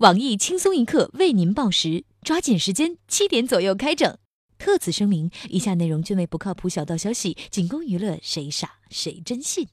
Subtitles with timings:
[0.00, 4.16] 网易轻松一刻为您报时，抓紧时间，七点左右开整。
[4.58, 9.68] 特此声明，以下内容均为不靠谱小道消息，仅供娱乐，谁傻谁真信。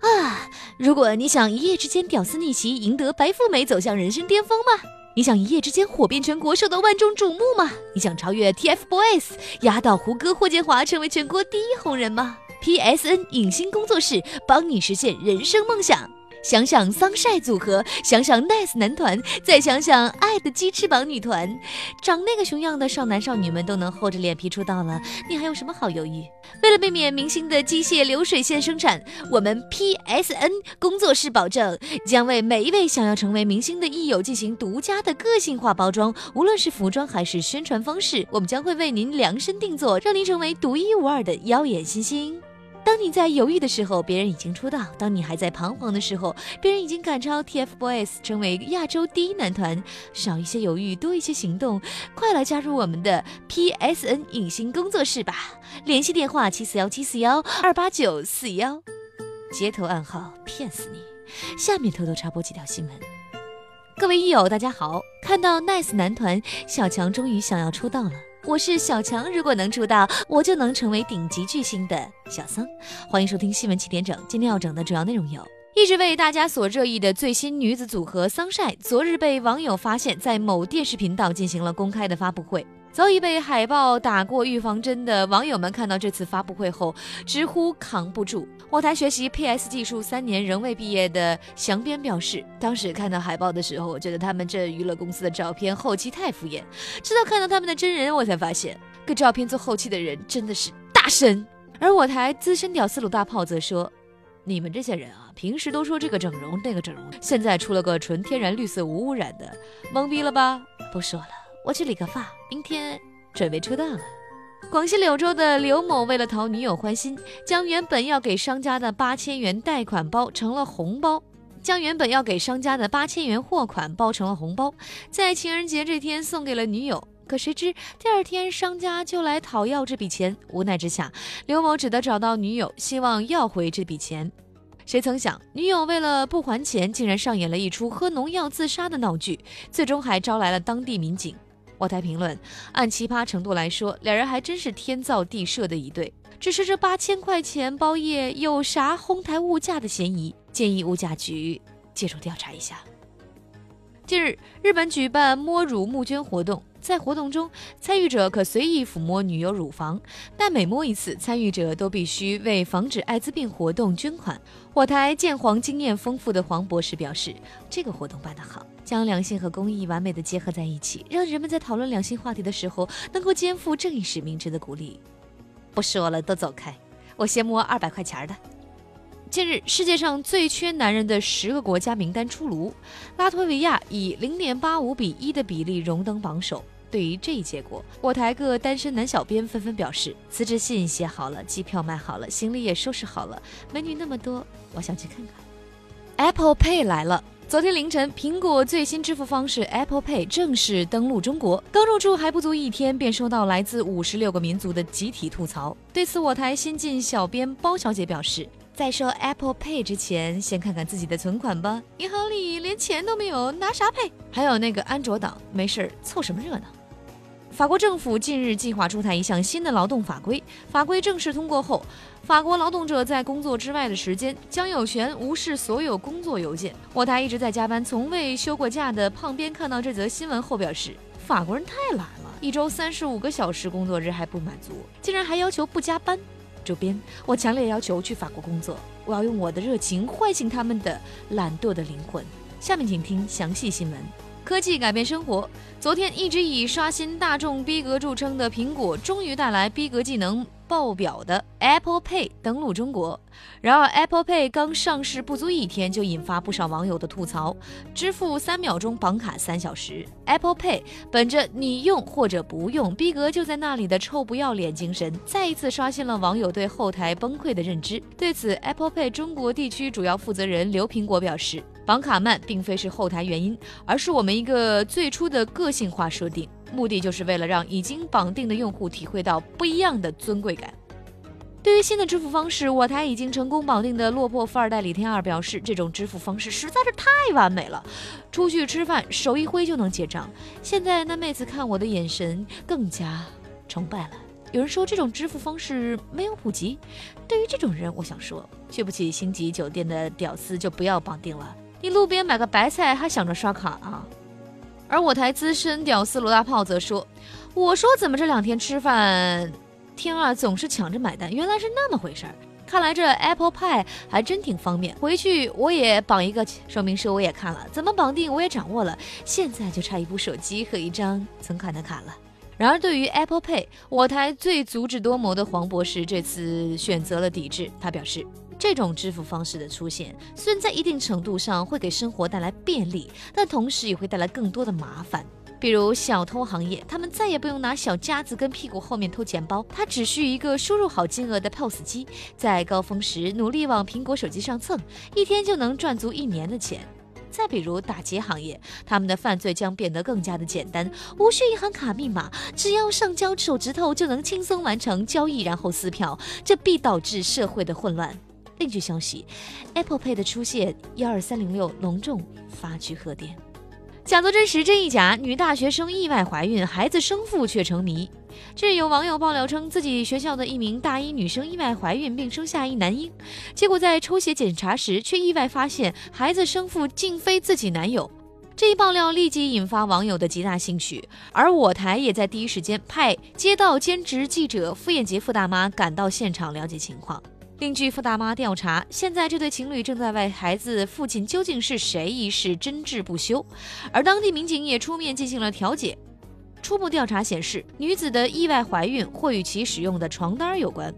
[0.00, 0.48] 啊！
[0.78, 4.88] 如果你想一夜之间屌丝逆袭，赢得白富美，走向人生巅峰吗？
[5.14, 7.70] 你想一夜之间火遍全国，受到万众瞩目吗？
[7.94, 16.10] 你想超越 TFBOYS，压倒胡歌、霍建华，成为全国第一红人吗？PSN 影星工作室帮你实现人生梦想。
[16.42, 21.58] 想想桑晒组合，想想 Nice 男团，再想想爱的鸡翅膀女团，
[22.02, 26.24] 长那个熊样的少男少女们都能厚着脸皮出道了，你还有什么好犹豫？
[26.62, 42.40] 为了避免明星的机械流水线生产，我们 PSN 工作室保证将为每一位想要成为明星的益友进行独家的个性化包装，无论是服装还是宣传方式，我们将会为您量身定做，让您成为独一无二的妖艳新星。
[42.84, 49.82] 当你在犹豫的时候，别人已经出道；当你还在彷徨的时候，别人已经赶超 TFBOYS，成为亚洲第一男团。
[50.12, 51.80] 少一些犹豫，多一些行动，
[52.14, 55.60] 快来加入我们的 PSN 影星工作室吧！
[55.84, 58.82] 联系电话：七四幺七四幺二八九四幺，
[59.52, 61.00] 街头暗号骗死你！
[61.58, 62.94] 下面偷偷插播几条新闻。
[63.98, 65.02] 各位益友，大家好！
[65.22, 68.12] 看到 Nice 男团小强终于想要出道了。
[68.48, 72.66] 我是小强，如果能出道，我就能成为顶级巨星的小桑。
[73.06, 75.46] 欢迎收听新闻七点整，今天要整的主要内容有：
[75.76, 82.66] 一直为大家所热议的最新女子组合桑晒，昨日被网友发现，在某电视频道进行了公开的发布会。
[82.90, 86.92] 早已被海报打过预防针的网友们看到这次发布会后，
[87.24, 88.48] 直呼扛不住。
[88.70, 96.62] 我台学习 PS 技术三年仍未毕业的祥边表示，当时看到海报的时候，我觉得他们这娱乐公司的照片后期太敷衍，
[97.02, 101.46] 直到看到他们的真人，我才发现，给照片做后期的人真的是大神。
[101.78, 103.90] 而我台资深屌丝鲁大炮则说
[104.42, 109.56] ：“你们这些人啊，平时都说这个整容那个整容，现在出了个纯天然绿色无污染的，
[109.94, 110.60] 懵逼了吧？
[110.92, 111.28] 不说了。”
[111.64, 112.98] 我去理个发，明天
[113.34, 114.00] 准备出道了。
[114.70, 121.22] 广西柳州的刘某为了讨女友欢心，将原本要给商家的八千元贷款包成了红包，
[121.62, 124.74] 将原本要给商家的八千元货款包成了红包，
[125.10, 127.06] 在情人节这天送给了女友。
[127.26, 131.12] 可谁知第二天商家就来讨要这笔钱，无奈之下，
[131.46, 134.32] 刘某只得找到女友，希望要回这笔钱。
[134.86, 139.38] 谁曾想，女友为了不还钱，竟然上演了一出喝农药自杀的闹剧，
[139.70, 141.36] 最终还招来了当地民警。
[141.78, 142.38] 我台评论：
[142.72, 146.12] 按奇葩程度来说，两人还真是天造地设的一对。
[146.38, 150.34] 只是这八千块钱包夜有啥哄抬物价的嫌疑？
[150.52, 151.60] 建议物价局
[151.94, 152.80] 介入调查一下。
[154.08, 156.62] 近日，日本举办摸乳募捐活动。
[156.80, 160.00] 在活动中，参与者可随意抚摸女友乳房，
[160.34, 164.40] 但每摸一次，参与者都必须为防止艾滋病活动捐款。
[164.72, 167.34] 我台鉴黄经验丰富的黄博士表示，
[167.68, 174.98] 这个活动办得好，将两性和公益完美的结合在一起，让人们在讨论两性话题的时候，能够肩负正义使命，值得鼓励。
[175.74, 176.74] 不说了，都走开，
[177.14, 178.34] 我先摸二百块钱的。
[179.30, 182.72] 近日，世界上最缺男人的十个国家名单出炉，
[183.18, 186.64] 拉脱维亚以零点八五比一的比例荣登榜首。
[186.90, 193.40] 对于这一结果，我台各单身男小编纷纷表示：辞职信写好了，机票买好了，行李也收拾好了，
[193.70, 196.26] 美女那么多，我想去看看。
[196.26, 197.22] Apple Pay 来了。
[197.46, 201.62] 昨天凌晨，苹果最新支付方式 Apple Pay 正式登陆中国。
[201.70, 205.76] 刚入驻还不足一天，便收到来自五十六个民族的集体吐槽。
[205.92, 208.48] 对此，我台新晋小编包小姐表示。
[208.78, 211.82] 在说 Apple Pay 之前，先看看自己的存款吧。
[211.96, 214.12] 银行里连钱都没有，拿啥 Pay？
[214.30, 216.66] 还有那个安卓党，没事儿凑什么热闹？
[217.50, 220.40] 法国政府近日计划出台一项新的劳动法规，
[220.70, 221.84] 法规正式通过后，
[222.22, 226.72] 法国劳动者在工作之外的时间将有权无视所有工作邮件。
[226.94, 230.94] 我台一直在加班、从未休过假的胖边看到这则新闻后表示：
[231.26, 236.16] 法国人太懒了，一周三十五个小时工作日还不满足，竟然还要求不加班。
[236.68, 238.76] 周边，我强烈要求去法国工作。
[239.06, 242.22] 我要用我的热情唤醒他们的懒惰的灵魂。
[242.60, 243.98] 下面请听详细新闻。
[244.44, 245.48] 科技改变生活。
[245.80, 250.46] 昨天一直以刷新大众逼格著称的苹果，终于带来逼格技能。
[250.68, 253.18] 爆表的 Apple Pay 登陆中国，
[253.62, 257.56] 然而 Apple Pay 刚上市不足一天，就引发不少网友的吐槽：
[257.94, 260.04] 支付三秒钟，绑卡三小时。
[260.26, 268.00] Apple Pay 本着你用或者不用，逼格就在那里的臭不要脸精神，再一次刷新了网友对后台崩溃的认知。
[268.16, 276.46] 对此，Apple Pay 中国地区主要负责人刘苹果表示：绑卡慢并非是后台原因，而是我们一个最初的个性化设定。
[276.72, 280.72] 目的就是为了让已经绑定的用户体会到不一样的尊贵感。
[281.60, 287.84] 对于新的支付方式，我台已经成功绑定的落魄富二代李天二表示，这种支付方式实在是太完美了，
[288.30, 290.30] 出去吃饭手一挥就能结账。
[290.62, 293.24] 现在那妹子看我的眼神更加
[293.66, 294.10] 崇拜了。
[294.52, 296.78] 有人说这种支付方式没有普及，
[297.26, 301.54] 对于这种人，我想说，去不起星级酒店的屌丝就不要绑定了。
[301.82, 304.06] 你路边买个白菜还想着刷卡啊？
[304.88, 307.06] 而我台资深屌丝罗大炮则说
[307.54, 309.52] ：“我说怎么这两天吃饭，
[309.94, 312.34] 天二总是抢着买单，原来是那么回事儿。
[312.66, 322.16] 看来这 Apple Pay 还真挺方便，回去我也绑一个说明书，我也看了，怎么绑定我也掌握了，现在就差一部手机和一张存款的卡了。”
[322.58, 327.70] 然而，对于 Apple Pay，我台最足智多谋的黄博士这次选择了抵制。
[327.80, 328.26] 他表示，
[328.58, 335.24] 这种支付方式的出现，虽然在一定程度上会给生活带来便利，但同时也会带来更多的麻烦。
[335.60, 342.06] 比如小偷行业，他们再也不用拿小夹子跟屁股后面偷钱包，他只需一个输入好金额的 POS 机，
[342.36, 344.78] 在高峰时努力往苹果手机上蹭，
[345.16, 346.86] 一天就能赚足一年的钱。
[347.30, 350.88] 再比如打劫行业，他们的犯罪将变得更加的简单，
[351.18, 358.16] 无需银行卡密码，只要上交手指头就能轻松完成交易，然后撕票，这必导致社会的混乱。
[358.58, 359.24] 另据消息
[359.74, 363.36] ，Apple Pay 的出现，幺二三零六隆重发去贺电。
[364.04, 368.08] 假作真实真亦假，女大学生意外怀孕，孩子生父却成谜。
[368.54, 373.12] 近日有网友爆料称，自己学校的一名大一女生意外怀孕并生下一男婴，
[373.54, 378.10] 结果在抽血检查时，却意外发现孩子生父竟非自己男友。
[378.56, 387.22] 这一爆料立即引发网友的极大兴趣，而我台也在第一时间派街道兼职记者傅艳杰傅大妈赶到现场了解情况。
[387.58, 393.44] 另据傅大妈调查，现在这对情侣正在为孩子父亲究竟是谁一事争执不休，
[393.92, 395.98] 而当地民警也出面进行了调解。
[396.62, 400.94] 初步调查显示，女子的意外怀孕或与其使用的床单有关。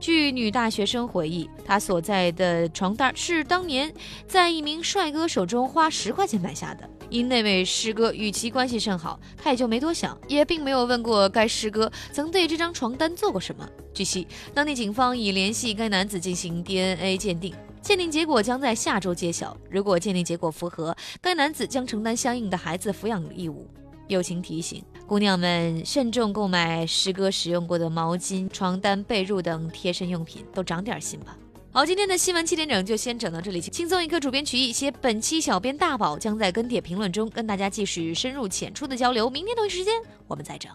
[0.00, 3.92] 据女大学生回忆，她所在的床单是当年
[4.26, 6.88] 在一名帅哥手中花十块钱买下的。
[7.12, 13.68] 因那位师哥与其关系甚好，他也就没多想，也并没有问过该师哥曾对这张床单做过什么。
[13.92, 19.54] 据悉，当地警方已联系该男子进行 DNA 鉴定，鉴定结果将在下周揭晓。
[19.70, 23.68] 如果鉴定结果符合，该男子将承担相应的孩子抚养义务。
[24.08, 31.36] 友情提醒：姑娘们慎重购买师哥使用过的毛巾、床单、被褥等贴身用品，都长点心吧。
[31.74, 33.58] 好，今天的新闻七点整就先整到这里。
[33.58, 39.30] 轻松一刻，主编曲艺，写本期小编大宝将在跟帖评论中跟大家继续深入浅出的交流。
[39.30, 39.94] 明天同一时间
[40.26, 40.70] 我们再整。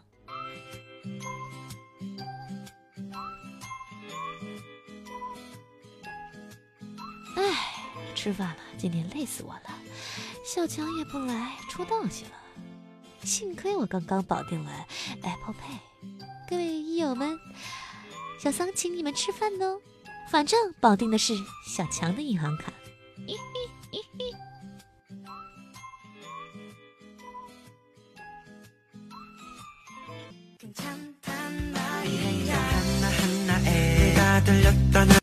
[7.35, 7.43] 哎，
[8.15, 9.69] 吃饭了，今天累死我了。
[10.43, 12.31] 小强也不来，出道去了。
[13.23, 14.71] 幸亏我刚刚绑定了
[15.21, 15.77] Apple Pay。
[16.49, 17.37] 各位益友们，
[18.39, 19.79] 小桑请你们吃饭哦。
[20.29, 21.33] 反正绑定的是
[21.65, 22.71] 小强的银行卡。